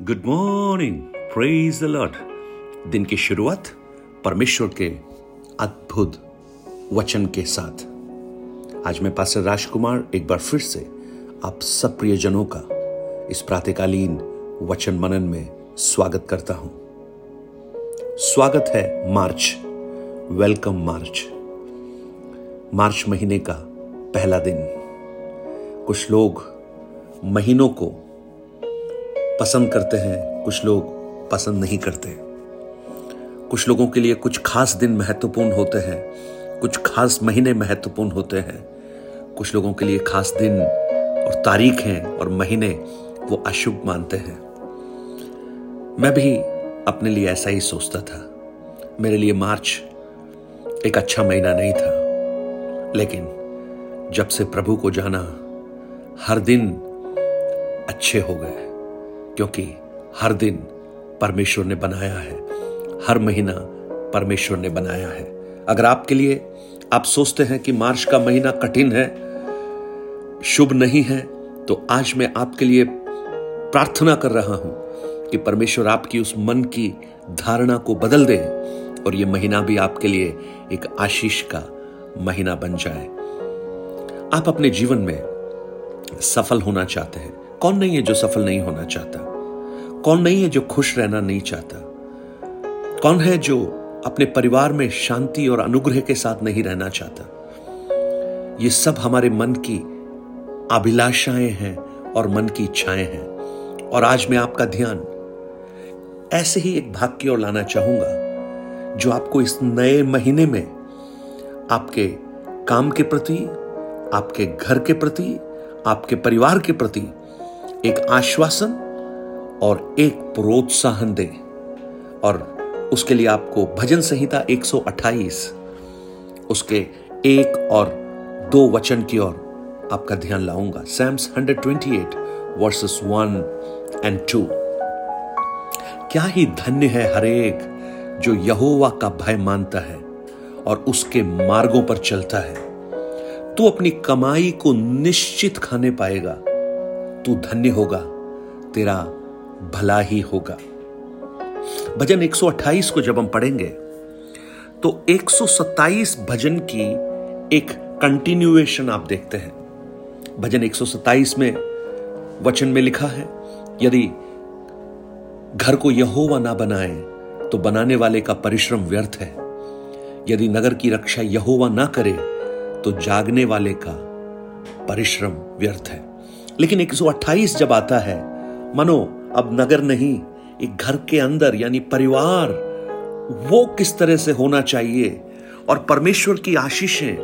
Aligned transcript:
Good 0.00 0.22
morning 0.26 1.00
praise 1.34 1.80
the 1.80 1.84
Lord 1.84 2.90
दिन 2.90 3.04
की 3.04 3.16
शुरुआत 3.16 3.68
परमेश्वर 4.24 4.68
के 4.68 4.88
अद्भुत 5.60 6.16
वचन 6.92 7.26
के 7.26 7.42
साथ। 7.42 7.84
आज 8.86 9.00
मैं 9.00 9.14
पास 9.14 9.36
राजकुमार 9.36 10.04
एक 10.14 10.26
बार 10.26 10.38
फिर 10.38 10.60
से 10.60 10.80
आप 11.44 11.60
सब 11.60 11.98
प्रियजनों 11.98 12.44
का 12.54 12.64
इस 13.30 13.42
प्रातकालीन 13.42 14.18
वचन 14.62 14.98
मनन 14.98 15.22
में 15.22 15.76
स्वागत 15.78 16.26
करता 16.30 16.54
हूँ। 16.54 16.70
स्वागत 18.24 18.72
है 18.74 19.12
मार्च। 19.12 19.56
वेलकम 20.32 20.84
मार्च। 20.86 21.26
मार्च 22.74 23.04
महीने 23.08 23.38
का 23.38 23.58
पहला 24.14 24.38
दिन। 24.38 24.56
कुछ 25.86 26.10
लोग 26.10 26.44
महीनों 27.24 27.68
को 27.68 27.92
पसंद 29.42 29.72
करते 29.72 29.96
हैं, 29.96 30.44
कुछ 30.44 30.64
लोग 30.64 30.84
पसंद 31.30 31.64
नहीं 31.64 31.78
करते। 31.78 32.16
कुछ 33.48 33.68
लोगों 33.68 33.86
के 33.86 34.00
लिए 34.00 34.14
कुछ 34.14 34.40
खास 34.46 34.74
दिन 34.74 34.92
महत्वपूर्ण 34.92 35.52
होते 35.52 35.78
हैं, 35.78 36.14
कुछ 36.60 36.76
खास 36.86 37.20
महीने 37.22 37.54
महत्वपूर्ण 37.54 38.10
होते 38.10 38.36
हैं। 38.36 38.68
कुछ 39.36 39.54
लोगों 39.54 39.74
के 39.74 39.84
लिए 39.84 39.98
खास 39.98 40.34
दिन 40.38 40.62
और 41.26 41.34
तारीख 41.34 41.80
हैं 41.80 42.18
और 42.18 42.28
महीने 42.28 42.68
वो 43.30 43.44
अशुभ 43.46 43.82
मानते 43.84 44.16
हैं। 44.16 44.40
मैं 45.98 46.14
भी 46.14 46.36
अपने 46.88 47.10
लिए 47.10 47.28
ऐसा 47.28 47.50
ही 47.50 47.60
सोचता 47.60 48.00
था। 48.00 48.34
मेरे 49.00 49.16
लिए 49.16 49.32
मार्च 49.32 49.82
एक 50.86 50.98
अच्छा 50.98 51.22
महीना 51.22 51.54
नहीं 51.54 51.72
था। 51.72 52.12
लेकिन 52.98 53.24
जब 54.12 54.28
से 54.28 54.44
प्रभु 54.44 54.76
को 54.76 54.90
जाना, 54.90 55.38
हर 56.20 56.38
दिन 56.38 56.72
अच्छे 57.88 58.20
हो 58.20 58.34
गए। 58.34 58.71
क्योंकि 59.36 59.62
हर 60.16 60.32
दिन 60.32 60.56
परमेश्वर 61.20 61.64
ने 61.64 61.74
बनाया 61.74 62.14
है। 62.14 62.36
हर 63.06 63.18
महीना 63.18 63.52
परमेश्वर 64.14 64.58
ने 64.58 64.68
बनाया 64.68 65.08
है। 65.08 65.24
अगर 65.64 65.84
आपके 65.84 66.14
लिए 66.14 66.40
आप 66.92 67.04
सोचते 67.04 67.42
हैं 67.42 67.58
कि 67.58 67.72
मार्च 67.72 68.04
का 68.04 68.18
महीना 68.18 68.50
कठिन 68.50 68.92
है, 68.92 69.06
शुभ 70.44 70.72
नहीं 70.72 71.02
है 71.02 71.20
तो 71.66 71.86
आज 71.90 72.12
मैं 72.16 72.32
आपके 72.36 72.64
लिए 72.64 72.84
प्रार्थना 72.88 74.14
कर 74.14 74.30
रहा 74.30 74.54
हूँ 74.54 74.74
कि 75.30 75.36
परमेश्वर 75.36 75.86
आपकी 75.86 76.18
उस 76.18 76.34
मन 76.38 76.62
की 76.64 76.94
धारणा 77.30 77.76
को 77.76 77.94
बदल 77.94 78.26
दे 78.26 78.38
और 79.02 79.14
यह 79.14 79.32
महीना 79.32 79.60
भी 79.60 79.76
आपके 79.76 80.08
लिए 80.08 80.36
एक 80.72 80.86
आशीष 81.00 81.42
का 81.42 81.62
महीना 82.18 82.54
बन 82.54 82.76
जाए। 82.76 83.06
आप 84.34 84.48
अपने 84.48 84.70
जीवन 84.70 84.98
में 84.98 85.22
सफल 86.20 86.60
होना 86.60 86.84
चाहते 86.84 87.20
हैं। 87.20 87.41
कौन 87.62 87.76
नहीं 87.76 87.96
है 87.96 88.02
जो 88.02 88.14
सफल 88.14 88.44
नहीं 88.44 88.60
होना 88.60 88.84
चाहता? 88.84 89.18
कौन 90.00 90.20
नहीं 90.20 90.42
है 90.42 90.48
जो 90.48 90.60
खुश 90.60 90.98
रहना 90.98 91.20
नहीं 91.20 91.40
चाहता? 91.40 91.78
कौन 93.02 93.20
है 93.20 93.38
जो 93.38 93.64
अपने 94.06 94.24
परिवार 94.24 94.72
में 94.72 94.90
शांति 94.90 95.48
और 95.48 95.60
अनुग्रह 95.60 96.00
के 96.00 96.14
साथ 96.14 96.42
नहीं 96.42 96.62
रहना 96.62 96.88
चाहता? 96.88 97.24
ये 98.60 98.70
सब 98.70 98.94
हमारे 98.98 99.30
मन 99.30 99.52
की 99.52 99.78
अभिलाषाएँ 100.76 101.50
हैं 101.50 101.76
और 102.12 102.28
मन 102.28 102.48
की 102.48 102.64
इच्छाएँ 102.64 103.04
हैं। 103.04 103.28
और 103.88 104.04
आज 104.04 104.26
मैं 104.30 104.38
आपका 104.38 104.64
ध्यान 104.64 105.04
ऐसे 106.32 106.60
ही 106.60 106.74
एक 106.74 106.92
भाग 106.92 107.18
की 107.20 107.28
ओर 107.28 107.38
लाना 107.38 107.62
चाहूँगा, 107.62 108.10
जो 108.96 109.10
आपको 109.10 109.42
इस 109.42 109.58
नए 109.62 110.02
महीने 110.02 110.46
में 110.46 110.72
आपके 111.70 112.06
काम 112.68 112.90
के 112.90 113.02
प्रति, 113.02 113.38
आपके 114.14 114.46
घर 114.46 114.78
के 114.78 114.92
प्रति, 114.92 115.40
आपके 115.86 116.16
परिवार 116.16 116.58
के 116.58 116.72
प्रति 116.72 117.02
एक 117.86 117.98
आश्वासन 117.98 118.72
और 119.62 119.94
एक 119.98 120.12
प्रोत्साहन 120.14 121.14
दे। 121.14 121.30
और 122.24 122.38
उसके 122.92 123.14
लिए 123.14 123.26
आपको 123.26 123.66
भजन 123.66 124.00
संहिता 124.00 124.44
128 124.50 125.54
उसके 126.50 126.86
एक 127.26 127.68
और 127.72 127.86
दो 128.52 128.70
वचन 128.70 129.02
की 129.02 129.18
ओर 129.18 129.88
आपका 129.92 130.14
ध्यान 130.14 130.40
लाऊँगा। 130.40 130.84
Psalms 130.86 131.32
128 131.38 132.14
verses 132.58 133.00
one 133.04 133.60
and 134.04 134.20
two 134.32 134.46
क्या 136.12 136.22
ही 136.22 136.46
धन्य 136.46 136.86
है 136.86 137.16
हरेक 137.16 137.58
जो 138.22 138.34
यहोवा 138.34 138.88
का 138.88 139.08
भय 139.08 139.36
मानता 139.36 139.78
है 139.78 140.00
और 140.66 140.84
उसके 140.88 141.22
मार्गों 141.22 141.82
पर 141.82 141.96
चलता 141.96 142.38
है। 142.38 142.54
तू 143.54 143.68
अपनी 143.68 143.90
कमाई 143.90 144.50
को 144.50 144.72
निश्चित 144.72 145.58
खाने 145.58 145.90
पाएगा। 145.90 146.38
तू 147.26 147.34
धन्य 147.34 147.68
होगा, 147.68 147.98
तेरा 148.74 148.94
भला 149.74 149.98
ही 150.00 150.20
होगा। 150.20 150.56
भजन 151.98 152.22
128 152.22 152.90
को 152.90 153.02
जब 153.02 153.18
हम 153.18 153.26
पढ़ेंगे 153.26 153.68
तो 154.82 155.04
127 155.08 156.16
भजन 156.30 156.58
की 156.70 156.82
एक 157.56 157.70
कंटिन्यूएशन 158.02 158.88
आप 158.90 159.06
देखते 159.08 159.36
हैं। 159.36 159.52
भजन 160.40 160.62
127 160.62 161.38
में 161.38 161.52
वचन 162.42 162.68
में 162.68 162.82
लिखा 162.82 163.06
है, 163.06 163.28
यदि 163.82 164.02
घर 165.56 165.76
को 165.76 165.90
यहोवा 165.90 166.38
ना 166.38 166.54
बनाए 166.54 166.94
तो 167.48 167.58
बनाने 167.58 167.96
वाले 167.96 168.20
का 168.20 168.34
परिश्रम 168.34 168.80
व्यर्थ 168.80 169.18
है। 169.20 169.30
यदि 170.28 170.48
नगर 170.48 170.74
की 170.74 170.90
रक्षा 170.90 171.22
यहोवा 171.22 171.68
ना 171.68 171.86
करे 171.86 172.12
तो 172.84 172.92
जागने 173.00 173.44
वाले 173.44 173.72
का 173.72 173.92
परिश्रम 174.86 175.32
व्यर्थ 175.58 175.88
है। 175.88 176.11
लेकिन 176.60 176.80
128 176.80 177.56
जब 177.56 177.72
आता 177.72 177.98
है, 177.98 178.16
मनो, 178.76 179.30
अब 179.36 179.60
नगर 179.60 179.80
नहीं, 179.80 180.20
एक 180.62 180.76
घर 180.76 180.96
के 180.96 181.18
अंदर, 181.18 181.54
यानी 181.54 181.80
परिवार, 181.80 182.48
वो 183.50 183.66
किस 183.66 183.98
तरह 183.98 184.16
से 184.16 184.32
होना 184.32 184.60
चाहिए? 184.60 185.20
और 185.68 185.78
परमेश्वर 185.78 186.34
की 186.34 186.54
आशीषें, 186.54 187.14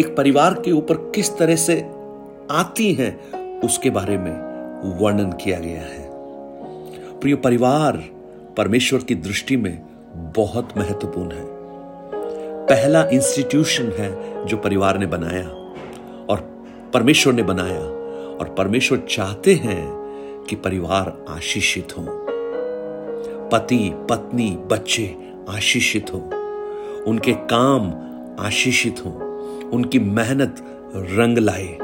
एक 0.00 0.14
परिवार 0.16 0.54
के 0.54 0.72
ऊपर 0.72 0.94
किस 0.94 1.38
तरह 1.38 1.56
से 1.56 1.90
आती 2.50 2.92
हैं, 2.92 3.20
उसके 3.60 3.90
बारे 3.90 4.18
में 4.18 4.32
वर्णन 4.98 5.32
किया 5.32 5.58
गया 5.58 5.80
है। 5.80 6.10
प्रिय 7.20 7.34
परिवार, 7.34 8.04
परमेश्वर 8.56 9.00
की 9.00 9.14
दृष्टि 9.14 9.56
में 9.56 9.82
बहुत 10.14 10.68
महत्वपूर्ण 10.76 11.30
है। 11.30 11.44
पहला 12.66 13.04
इंस्टीट्यूशन 13.04 13.84
है 13.84 14.44
जो 14.46 14.56
परिवार 14.56 14.98
ने 14.98 15.06
बनाया, 15.06 15.48
और 16.28 16.66
परमेश्वर 16.94 17.32
ने 17.32 17.42
बनाया। 17.42 17.93
और 18.40 18.54
परमेश्वर 18.58 18.98
चाहते 19.10 19.54
हैं 19.54 20.04
कि 20.50 20.56
परिवार 20.56 21.24
आशीषित 21.28 21.88
हो। 21.98 22.06
पति, 23.52 23.92
पत्नी, 24.10 24.50
बच्चे 24.50 25.32
आशीषित 25.48 26.14
हो। 26.14 26.18
उनके 27.06 27.32
काम 27.32 27.94
आशीषित 28.40 28.96
हो। 29.04 29.10
उनकी 29.72 29.98
मेहनत 29.98 30.56
रंग 30.96 31.38
लाए। 31.38 31.78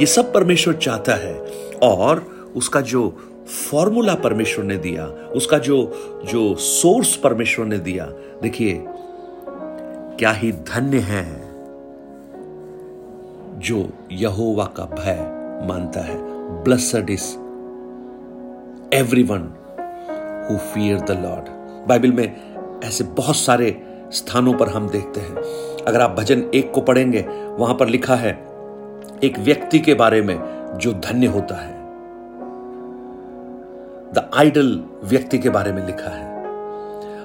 ये 0.00 0.06
सब 0.06 0.32
परमेश्वर 0.32 0.74
चाहता 0.74 1.14
है। 1.14 1.40
और 1.82 2.18
उसका 2.56 2.80
जो 2.80 3.16
फॉर्मूला 3.70 4.14
परमेश्वर 4.14 4.64
ने 4.64 4.76
दिया, 4.76 5.06
उसका 5.06 5.58
जो 5.58 5.92
जो 6.32 6.54
सोर्स 6.54 7.16
परमेश्वर 7.16 7.66
ने 7.66 7.78
दिया, 7.78 8.04
देखिए, 8.42 8.84
क्या 10.18 10.30
ही 10.30 10.52
धन्य 10.52 10.98
है 10.98 11.44
जो 13.60 13.88
यहोवा 14.12 14.64
का 14.64 14.84
भय 14.84 15.43
मानता 15.64 16.00
है। 16.00 16.16
Blessed 16.64 17.10
is 17.10 17.34
everyone 19.22 19.40
who 20.50 20.56
fear 20.56 21.00
the 21.00 21.10
Lord 21.10 21.44
Bible 21.88 22.12
में 22.12 22.54
ऐसे 22.84 23.04
बहुत 23.04 23.36
सारे 23.36 23.82
स्थानों 24.12 24.54
पर 24.54 24.68
हम 24.68 24.88
देखते 24.88 25.20
हैं। 25.20 25.36
अगर 25.84 26.00
आप 26.00 26.10
भजन 26.10 26.50
एक 26.54 26.72
को 26.72 26.80
पढ़ेंगे, 26.80 27.20
वहाँ 27.58 27.74
पर 27.74 27.88
लिखा 27.88 28.14
है, 28.14 28.32
एक 29.24 29.34
व्यक्ति 29.38 29.78
के 29.78 29.94
बारे 29.94 30.22
में 30.22 30.38
जो 30.74 30.92
धन्य 30.92 31.26
होता 31.26 31.54
है। 31.54 31.74
द 34.12 34.30
आइडल 34.34 34.84
व्यक्ति 35.04 35.38
के 35.38 35.48
बारे 35.48 35.72
में 35.72 35.86
लिखा 35.86 36.10
है। 36.10 36.34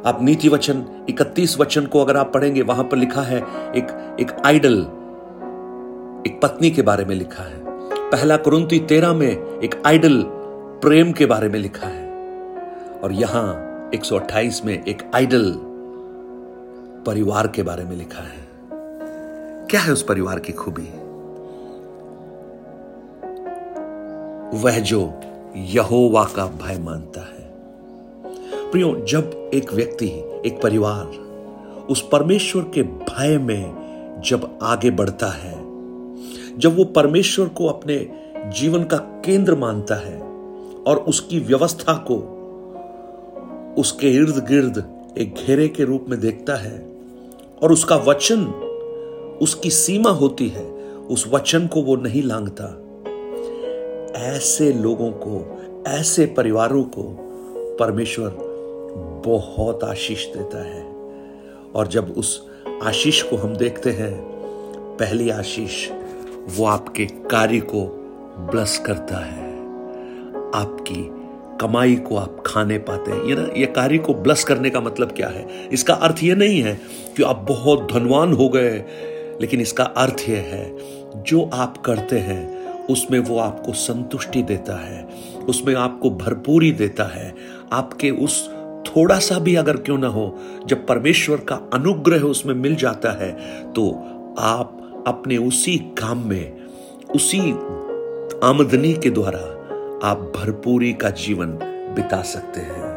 आप 0.06 0.19
नीति 0.22 0.50
वचन 0.50 1.06
31 1.10 1.60
वचन 1.60 1.86
को 1.86 2.02
अगर 2.02 2.18
आप 2.18 2.34
पढ़ेंगे, 2.34 2.62
वहाँ 2.62 2.84
पर 2.84 2.98
लिखा 2.98 3.22
है, 3.22 3.38
एक 3.75 4.18
एक 4.19 4.31
आइडल 4.46 4.88
एक 6.28 6.40
पत्नी 6.44 6.72
के 6.72 6.81
बारे 6.81 7.06
में 7.06 7.16
लिखा 7.16 7.44
है। 7.44 7.59
पहला 8.12 8.38
कुरुंती 8.38 8.80
तेरह 8.80 9.14
में 9.14 9.60
एक 9.60 9.82
आइडल 9.86 10.24
प्रेम 10.82 11.12
के 11.12 11.26
बारे 11.26 11.50
में 11.50 11.60
लिखा 11.60 11.88
है। 11.88 12.10
और 13.04 13.12
यहाँ 13.12 13.56
128 13.94 14.66
में 14.66 14.86
एक 14.86 15.12
आइडल 15.16 15.56
परिवार 17.06 17.48
के 17.48 17.64
बारे 17.64 17.84
में 17.84 17.96
लिखा 17.96 18.22
है। 18.22 18.48
क्या 19.68 19.82
है 19.82 19.94
उस 19.94 20.04
परिवार 20.04 20.40
की 20.40 20.54
खूबी? 20.54 20.90
वह 24.64 24.80
जो 24.80 25.14
यहोवा 25.56 26.24
का 26.24 26.46
भय 26.46 26.80
मानता 26.80 27.22
है। 27.22 27.52
प्रियो, 28.72 29.06
जब 29.10 29.52
एक 29.54 29.74
व्यक्ति, 29.74 30.10
एक 30.46 30.60
परिवार 30.64 31.06
उस 31.90 32.10
परमेश्वर 32.12 32.64
के 32.64 32.84
भय 32.84 33.38
में 33.38 33.76
जब 34.26 34.60
आगे 34.64 34.92
बढ़ता 34.92 35.28
है 35.28 35.59
जब 36.60 36.78
वो 36.78 36.84
परमेश्वर 36.84 37.48
को 37.48 37.68
अपने 37.68 38.10
जीवन 38.58 38.84
का 38.84 38.98
केंद्र 38.98 39.56
मानता 39.56 39.96
है 39.96 40.22
और 40.88 40.98
उसकी 40.98 41.40
व्यवस्था 41.40 41.94
को 41.94 42.36
उसके 43.78 44.10
इर्द 44.10 44.46
गिर्द 44.48 44.84
एक 45.18 45.36
घेरे 45.36 45.68
के 45.68 45.84
रूप 45.84 46.06
में 46.10 46.20
देखता 46.20 46.56
है 46.56 46.90
और 47.64 47.72
उसका 47.72 47.96
वचन, 47.96 48.46
उसकी 49.42 49.70
सीमा 49.70 50.10
होती 50.10 50.48
है, 50.48 50.72
उस 50.96 51.28
वचन 51.28 51.68
को 51.68 51.82
वो 51.82 51.96
नहीं 51.96 52.24
लांगता। 52.24 52.66
ऐसे 54.20 54.74
लोगों 54.74 55.12
को, 55.12 55.62
ऐसे 55.88 56.26
परिवारों 56.26 56.84
को 56.84 57.18
परमेश्वर 57.80 58.38
बहुत 59.26 59.84
आशीष 59.84 60.26
देता 60.26 60.64
है। 60.64 60.94
और 61.76 61.88
जब 61.88 62.14
उस 62.18 62.48
आशीष 62.84 63.22
को 63.22 63.36
हम 63.36 63.56
देखते 63.56 63.92
हैं, 63.92 64.22
पहली 65.00 65.30
आशीष 65.30 65.90
वो 66.47 66.65
आपके 66.65 67.06
कार्य 67.06 67.59
को 67.59 67.86
ब्लस 68.51 68.77
करता 68.77 69.25
है। 69.25 69.47
आपकी 70.56 71.09
कमाई 71.62 71.95
को 71.95 72.15
आप 72.15 72.44
खाने 72.45 72.77
पाते 72.77 73.12
हैं। 73.12 73.24
ये 73.24 73.36
ना, 73.36 73.47
ये 73.57 73.65
कार्य 73.65 73.97
को 73.97 74.13
ब्लस 74.13 74.44
करने 74.44 74.69
का 74.69 74.81
मतलब 74.81 75.12
क्या 75.12 75.27
है? 75.27 75.47
इसका 75.71 75.94
अर्थ 75.94 76.24
ये 76.24 76.36
नहीं 76.36 76.62
है 76.62 76.80
कि 77.18 77.24
आप 77.24 77.45
बहुत 77.50 77.88
धनवान 77.94 78.33
हो 78.33 78.50
गए, 78.50 78.83
लेकिन 79.41 79.62
इसका 79.62 79.83
अर्थ 79.83 80.24
यह 80.30 80.38
है, 80.38 80.77
जो 81.24 81.50
आप 81.53 81.77
करते 81.77 82.19
हैं, 82.19 82.59
उसमें 82.86 83.19
वो 83.19 83.39
आपको 83.39 83.74
संतुष्टि 83.74 84.44
देता 84.44 84.77
है, 84.77 85.07
उसमें 85.47 85.75
आपको 85.75 86.09
भरपूरी 86.09 86.71
देता 86.71 87.03
है। 87.03 87.33
आपके 87.74 88.12
उस 88.12 88.50
थोड़ा 88.88 89.19
सा 89.19 89.39
भी 89.39 89.56
अगर 89.56 89.77
क्यों 89.77 89.97
ना 89.97 90.07
हो, 90.07 90.38
जब 90.65 90.88
परमेश्वर 90.88 91.38
का 91.38 91.56
अनुग्रह 91.74 92.19
उसमें 92.19 92.53
मिल 92.53 92.75
जाता 92.75 93.12
है 93.12 93.31
तो 93.74 93.89
आप 94.39 94.75
अपने 95.10 95.38
उसी 95.38 95.78
काम 95.78 96.30
में, 96.30 96.66
उसी 97.16 97.40
आमदनी 98.44 98.94
के 98.94 99.10
द्वारा 99.10 99.40
आप 100.04 100.34
भरपूरी 100.36 100.94
का 100.94 101.10
जीवन 101.10 101.48
बिता 101.96 102.22
सकते 102.22 102.60
हैं। 102.60 102.90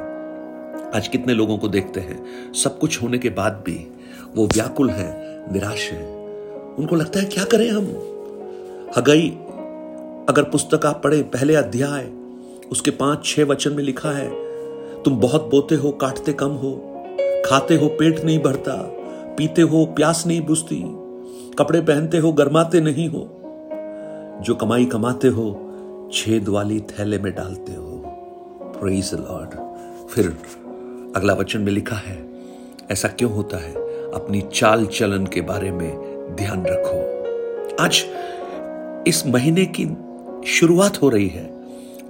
आज 0.95 1.09
कितने 1.09 1.35
लोगों 1.35 1.59
को 1.59 1.69
देखते 1.69 2.01
हैं, 2.01 2.53
सब 2.53 2.79
कुछ 2.79 3.03
होने 3.03 3.19
के 3.19 3.31
बाद 3.31 3.53
भी 3.53 3.93
वो 4.37 4.47
व्याकुल 4.47 4.91
हैं, 4.91 5.53
निराश 5.53 5.91
हैं। 5.91 6.07
उनको 6.75 6.97
लगता 6.97 7.21
है, 7.21 7.27
क्या 7.27 7.45
करें 7.45 7.71
हम? 7.71 7.85
हगई, 8.97 9.29
अगर 10.29 10.43
पुस्तक 10.43 10.87
आप 10.87 11.01
पढ़े, 11.05 11.23
पहले 11.23 11.55
अध्याय, 11.55 12.11
उसके 12.73 12.91
पाँच, 12.91 13.27
छह 13.27 13.45
वचन 13.45 13.73
में 13.73 13.85
लिखा 13.85 14.11
है, 14.11 14.31
तुम 15.03 15.21
बहुत 15.21 15.49
बोते 15.51 15.75
हो, 15.75 15.91
काटते 15.91 16.33
कम 16.33 16.51
हो, 16.51 17.03
खाते 17.47 17.75
हो, 17.75 17.89
पेट 17.89 18.25
नहीं 18.25 18.39
भरता, 18.39 18.75
पीते 19.39 19.63
हो, 19.63 19.87
प्यास 19.87 20.25
नहीं 20.27 20.41
बुझती 20.41 20.77
कपड़े 21.59 21.81
पहनते 21.81 22.19
हो, 22.19 22.33
गरमाते 22.33 22.81
नहीं 22.81 23.09
हो। 23.09 23.29
जो 24.43 24.55
कमाई 24.55 24.85
कमाते 24.85 25.29
हो, 25.29 25.71
छेद 26.13 26.49
वाली 26.49 26.81
थैले 26.81 27.19
में 27.19 27.35
डालते 27.35 27.73
हो। 27.73 28.03
प्रेज 28.81 29.11
लॉर्ड 29.15 29.51
फिर 30.09 30.27
अगला 31.17 31.35
वचन 31.35 31.61
में 31.61 31.73
लिखा 31.73 31.97
है, 31.97 32.29
ऐसा 32.91 33.09
क्यों 33.09 33.33
होता 33.33 33.57
है? 33.57 33.73
अपनी 34.13 34.41
चाल 34.55 34.87
चलन 34.87 35.27
के 35.27 35.41
बारे 35.41 35.71
में 35.71 35.91
ध्यान 36.37 36.65
रखो। 36.67 36.99
आज 37.83 38.05
इस 39.07 39.27
महीने 39.27 39.65
की 39.65 39.87
शुरुआत 40.47 41.03
हो 41.03 41.09
रही 41.09 41.29
है 41.29 41.51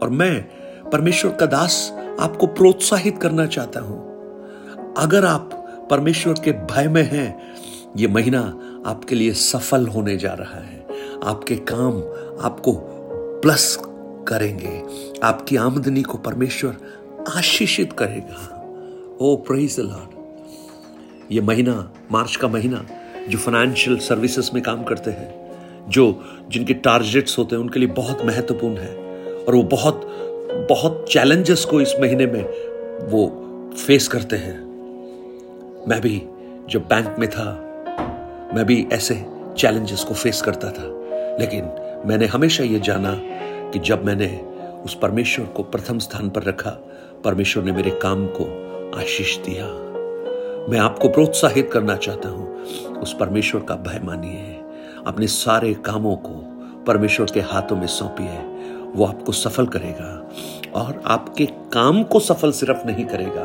और 0.03 0.11
मैं 0.11 0.45
परमेश्वर 0.91 1.33
का 1.33 1.47
दास 1.47 1.99
आपको 2.21 2.47
प्रोत्साहित 2.47 3.19
करना 3.19 3.47
चाहता 3.47 3.81
हूँ। 3.81 4.01
अगर 4.97 5.25
आप 5.25 5.51
परमेश्वर 5.91 6.35
के 6.45 6.53
भय 6.53 6.89
में 6.89 7.03
हैं, 7.03 7.55
ये 7.97 8.09
महीना 8.09 8.59
आपके 8.87 9.15
लिए 9.15 9.33
सफल 9.33 9.87
होने 9.87 10.17
जा 10.17 10.33
रहा 10.33 10.61
है। 10.61 10.87
आपके 11.25 11.57
काम 11.57 11.97
आपको 12.41 12.73
प्लस 13.41 13.79
करेंगे। 14.29 14.83
आपकी 15.23 15.57
आमदनी 15.57 16.03
को 16.03 16.19
परमेश्वर 16.19 16.77
आशीषित 17.37 17.93
करेगा। 17.93 18.59
ओ 19.21 19.37
प्रेज 19.37 19.81
लॉर्ड 19.81 20.23
ये 21.33 21.41
महीना, 21.41 21.93
मार्च 22.13 22.37
का 22.37 22.49
महीना, 22.49 22.87
जो 23.29 23.39
फाइनेंशियल 23.39 23.99
सर्विसेज़ 23.99 24.51
में 24.55 24.63
काम 24.63 24.85
करते 24.85 25.11
हैं, 25.11 25.53
जो 25.89 26.25
जिनके 26.49 26.75
टारगेट्स 26.75 27.39
होते 27.39 27.57
हैं, 27.57 27.63
उनके 27.63 27.79
लिए 27.79 27.89
बहुत 27.89 28.25
महत्वपूर्ण 28.25 28.77
है। 28.77 28.97
और 29.45 29.55
वो 29.55 29.63
बहुत 29.63 30.01
बहुत 30.71 31.07
चैलेंजेस 31.11 31.65
को 31.65 31.81
इस 31.81 31.95
महीने 32.01 32.27
में 32.27 32.43
वो 33.09 33.27
फेस 33.87 34.09
करते 34.09 34.37
हैं। 34.37 34.59
मैं 35.89 36.01
भी 36.01 36.23
जब 36.71 36.81
बैंक 36.83 37.17
में 37.19 37.31
था 37.31 37.69
मैं 38.55 38.65
भी 38.67 38.87
ऐसे 38.93 39.15
चैलेंजेस 39.59 40.05
को 40.05 40.15
फेस 40.15 40.43
करता 40.43 40.71
था। 40.71 40.85
लेकिन 41.39 41.71
मैंने 42.07 42.27
हमेशा 42.27 42.65
ये 42.65 42.81
जाना 42.81 43.15
कि 43.71 43.79
जब 43.79 44.05
मैंने 44.05 44.29
उस 44.85 44.95
परमेश्वर 44.95 45.47
को 45.47 45.63
प्रथम 45.63 45.99
स्थान 45.99 46.31
पर 46.31 46.43
रखा, 46.43 46.71
परमेश्वर 47.25 47.65
ने 47.65 47.73
मेरे 47.73 47.91
काम 47.91 48.27
को 48.27 48.45
आशीष 48.99 49.37
दिया। 49.39 49.67
मैं 50.71 50.79
आपको 50.79 51.09
प्रोत्साहित 51.09 51.71
करना 51.73 51.97
चाहता 51.97 52.29
हूँ, 52.29 52.63
उस 52.99 53.17
परमेश्वर 53.21 53.61
का 53.61 53.75
भय 53.75 54.01
मानिए। 54.05 54.61
अपने 55.07 55.27
सारे 55.27 55.75
कामों 55.75 56.17
को 56.17 56.35
परमेश्वर 56.87 57.27
के 57.35 57.41
हाथों 57.41 57.77
में 57.77 57.87
सौंपिए 57.87 58.39
वो 58.95 59.05
आपको 59.05 59.33
सफल 59.33 59.67
करेगा 59.67 60.31
और 60.75 61.03
आपके 61.07 61.47
काम 61.73 62.03
को 62.03 62.21
सफल 62.21 62.53
सिर्फ़ 62.53 62.87
नहीं 62.87 63.05
करेगा, 63.05 63.45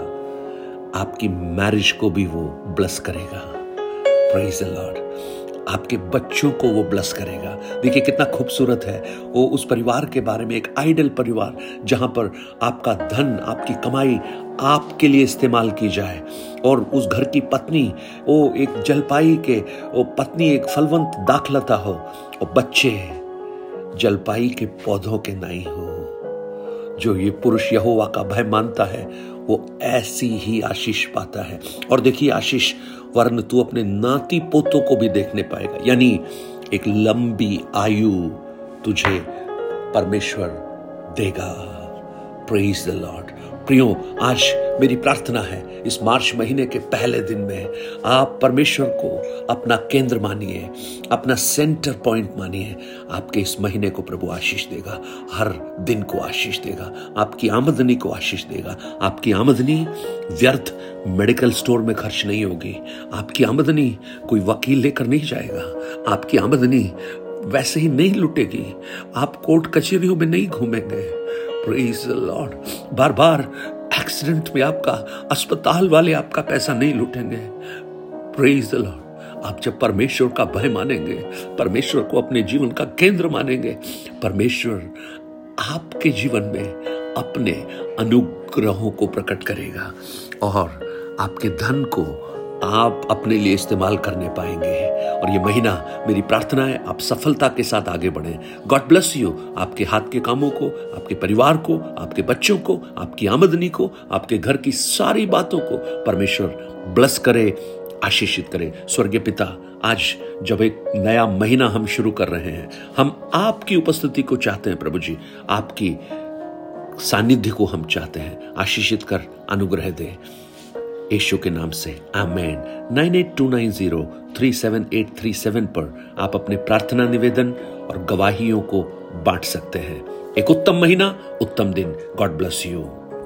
आपकी 1.00 1.28
मैरिज 1.28 1.92
को 1.92 2.10
भी 2.10 2.26
वो 2.26 2.42
ब्लस 2.78 3.00
करेगा। 3.00 3.47
प्रेज 4.38 4.64
द 4.64 4.68
लॉर्ड 4.68 4.98
आपके 5.68 5.98
बच्चों 5.98 6.52
को 6.52 6.68
वो 6.68 6.84
ब्लस 6.84 7.14
करेगा। 7.14 7.82
देखिए 7.82 8.02
कितना 8.02 8.26
खूबसूरत 8.26 8.82
है। 8.84 9.18
वो 9.18 9.48
उस 9.48 9.66
परिवार 9.66 10.06
के 10.06 10.22
बारे 10.22 10.46
में 10.46 10.56
एक 10.56 10.76
आइडल 10.78 11.10
परिवार, 11.10 11.58
जहाँ 11.86 12.08
पर 12.08 12.34
आपका 12.62 12.94
धन, 12.94 13.40
आपकी 13.46 13.74
कमाई 13.74 14.20
आपके 14.60 15.08
लिए 15.08 15.24
इस्तेमाल 15.24 15.72
की 15.72 15.90
जाए। 15.90 16.22
और 16.66 16.82
उस 16.82 17.08
घर 17.08 17.24
की 17.24 17.42
पत्नी, 17.42 17.94
वो 18.28 18.54
एक 18.58 18.82
जलपाई 18.82 19.40
के, 19.46 19.60
वो 19.94 20.04
पत्नी 20.04 20.50
एक 20.50 20.66
फलवंत 20.66 21.12
दाखलता 21.18 21.76
हो। 21.76 21.94
और 22.42 22.54
बच्चे 22.58 23.10
जलपाई 23.98 24.50
के 24.50 24.66
पौधों 24.66 25.18
के 25.18 25.32
नाई 25.32 25.66
हो। 25.68 26.04
जो 27.00 27.16
ये 27.16 27.32
पुरुष 27.32 27.74
यहोवा 27.74 28.06
का 28.06 28.24
भय 28.24 28.44
मानता 28.44 28.84
है, 28.84 29.28
वो 29.34 29.80
ऐसी 29.82 30.30
ही 30.30 30.62
आशीष 30.62 31.06
पाता 31.06 31.42
है। 31.42 31.60
और 31.92 32.00
देखिए 32.00 32.30
आशीष 32.30 32.74
वर्ण 33.16 33.42
तू 33.42 33.62
अपने 33.64 33.84
नाती 33.84 34.40
पोतों 34.40 34.82
को 34.82 34.96
भी 34.96 35.10
देखने 35.10 35.42
पाएगा। 35.42 35.80
यानी 35.86 36.20
एक 36.74 36.88
लंबी 36.88 37.60
आयु 37.76 38.12
तुझे 38.86 39.20
परमेश्वर 39.94 40.48
देगा। 41.18 41.54
प्रेज 42.50 42.86
द 42.88 42.94
लॉर्ड 42.94 43.32
प्रियो, 43.68 43.96
आज 44.22 44.44
मेरी 44.82 44.96
प्रार्थना 44.96 45.42
है, 45.42 45.84
इस 45.84 46.04
मार्च 46.04 46.34
महीने 46.36 46.66
के 46.66 46.80
पहले 46.80 47.20
दिन 47.20 47.38
में 47.38 47.68
आप 48.06 48.40
परमेश्वर 48.42 48.88
को 48.88 49.10
अपना 49.50 49.76
केंद्र 49.76 50.20
मानिए, 50.20 50.70
अपना 51.12 51.36
सेंटर 51.36 51.92
पॉइंट 51.92 52.34
मानिए। 52.38 52.76
आपके 53.12 53.40
इस 53.40 53.62
महीने 53.62 53.90
को 53.90 54.02
प्रभु 54.02 54.30
आशीष 54.30 54.66
देगा, 54.66 55.02
हर 55.34 55.50
दिन 55.80 56.04
को 56.04 56.18
आशीष 56.18 56.60
देगा, 56.60 56.92
आपकी 57.18 57.48
आमदनी 57.48 57.96
को 57.96 58.10
आशीष 58.10 58.44
देगा। 58.46 58.78
आपकी 59.02 59.32
आमदनी 59.32 59.88
व्यर्थ 60.32 60.74
मेडिकल 61.08 61.52
स्टोर 61.52 61.82
में 61.82 61.96
खर्च 61.96 62.24
नहीं 62.26 62.46
होगी। 62.46 62.76
आपकी 63.14 63.44
आमदनी 63.44 63.98
कोई 64.30 64.40
वकील 64.40 64.80
लेकर 64.80 65.08
नहीं 65.08 65.22
जाएगा। 65.22 66.12
आपकी 66.12 66.38
आमदनी 66.38 66.92
वैसे 67.46 67.80
ही 67.80 67.88
नहीं 67.88 68.14
लुटेगी। 68.14 68.74
आप 69.16 69.36
कोर्ट 69.36 69.68
कचहरियों 69.68 70.16
में 70.16 70.28
नहीं 70.28 70.48
घूमेंगे। 70.48 71.18
लॉर्ड 72.08 72.52
बार 72.94 73.12
बार 73.12 73.42
एक्सीडेंट 74.00 74.50
में 74.56 74.62
आपका, 74.62 74.92
अस्पताल 75.32 75.90
वाले 75.90 76.14
आपका 76.14 76.42
पैसा 76.42 76.74
नहीं 76.74 76.94
लूटेंगे। 76.94 77.40
प्रेज 78.38 78.74
लॉर्ड 78.74 79.44
आप 79.46 79.60
जब 79.62 79.80
परमेश्वर 79.80 80.28
का 80.28 80.46
भय 80.46 80.70
मानेंगे, 80.70 81.16
परमेश्वर 81.60 82.02
को 82.02 82.22
अपने 82.22 82.42
जीवन 82.42 82.72
का 82.72 82.84
केंद्र 82.84 83.30
मानेंगे, 83.30 83.78
परमेश्वर 84.24 84.90
आपके 85.60 86.10
जीवन 86.10 86.42
में 86.42 86.74
अपने 87.18 87.52
अनुग्रहों 88.00 88.92
को 88.92 89.08
प्रकट 89.08 89.44
करेगा 89.44 89.94
और 90.42 90.70
आपके 91.20 91.50
धन 91.50 91.84
को 91.84 92.04
आप 92.64 93.08
अपने 93.12 93.36
लिए 93.36 93.54
इस्तेमाल 93.54 93.98
करने 93.98 94.30
पाएँगे। 94.30 94.88
और 95.20 95.30
ये 95.30 95.40
महीना 95.40 96.04
मेरी 96.08 96.22
प्रार्थना 96.22 96.66
है, 96.66 96.86
आप 96.88 97.00
सफलता 97.00 97.48
के 97.48 97.64
साथ 97.64 97.90
आगे 97.90 98.10
बढ़े। 98.10 98.40
गॉड 98.68 98.88
ब्लेस 98.88 99.14
यू 99.18 99.56
आपके 99.58 99.84
हाथ 99.84 100.02
के 100.12 100.20
कामों 100.20 100.50
को, 100.50 100.96
आपके 100.96 101.16
परिवार 101.16 101.58
को, 101.58 101.78
आपके 101.78 102.22
बच्चों 102.22 102.58
को, 102.58 102.82
आपकी 102.98 103.28
आमदनी 103.28 103.70
को, 103.70 103.92
आपके 104.12 104.38
घर 104.38 104.58
की 104.58 104.72
सारी 104.72 105.26
बातों 105.26 105.60
को 105.60 106.04
परमेश्वर 106.04 106.48
ब्लस 106.96 107.18
करे, 107.18 107.58
आशीषित 108.04 108.48
करे। 108.48 108.74
स्वर्गीय 108.90 109.20
पिता, 109.20 109.58
आज 109.84 110.16
जब 110.44 110.62
एक 110.62 110.84
नया 110.96 111.26
महीना 111.26 111.68
हम 111.68 111.86
शुरू 111.86 112.12
कर 112.12 112.28
रहे 112.28 112.52
हैं, 112.52 112.70
हम 112.98 113.30
आपकी 113.34 113.76
उपस्थिति 113.76 114.22
को 114.22 114.36
चाहते 114.36 114.70
हैं 114.70 114.80
प्रभु 114.80 115.00
जी। 115.00 115.18
आपकी 115.50 115.96
सानिध्य 117.00 117.50
को 117.50 117.66
हम 117.66 117.84
चाहते 117.84 118.20
हैं। 118.20 118.54
आशीषित 118.58 119.04
कर, 119.04 119.22
अनुग्रह 119.50 119.90
दे। 119.90 120.18
यीशु 121.14 121.38
के 121.38 121.50
नाम 121.50 121.70
से। 121.70 122.02
Amen. 122.16 122.88
Nine 122.96 123.16
eight 123.16 123.34
two 123.38 123.50
nine 123.50 123.72
zero 123.72 124.04
three 124.38 124.54
seven 124.54 124.86
eight 124.94 125.08
three 125.20 125.34
seven 125.34 125.66
पर 125.66 126.16
आप 126.20 126.36
अपने 126.36 126.56
प्रार्थना 126.56 127.10
निवेदन 127.10 127.52
और 127.90 128.06
गवाहियों 128.10 128.62
को 128.62 128.82
बांट 129.26 129.44
सकते 129.44 129.80
हैं। 129.80 130.34
एक 130.34 130.52
उत्तम 130.52 130.76
महीना, 130.76 131.20
उत्तम 131.42 131.74
दिन। 131.74 131.92
God 132.18 132.32
bless 132.32 132.64
you 132.68 132.80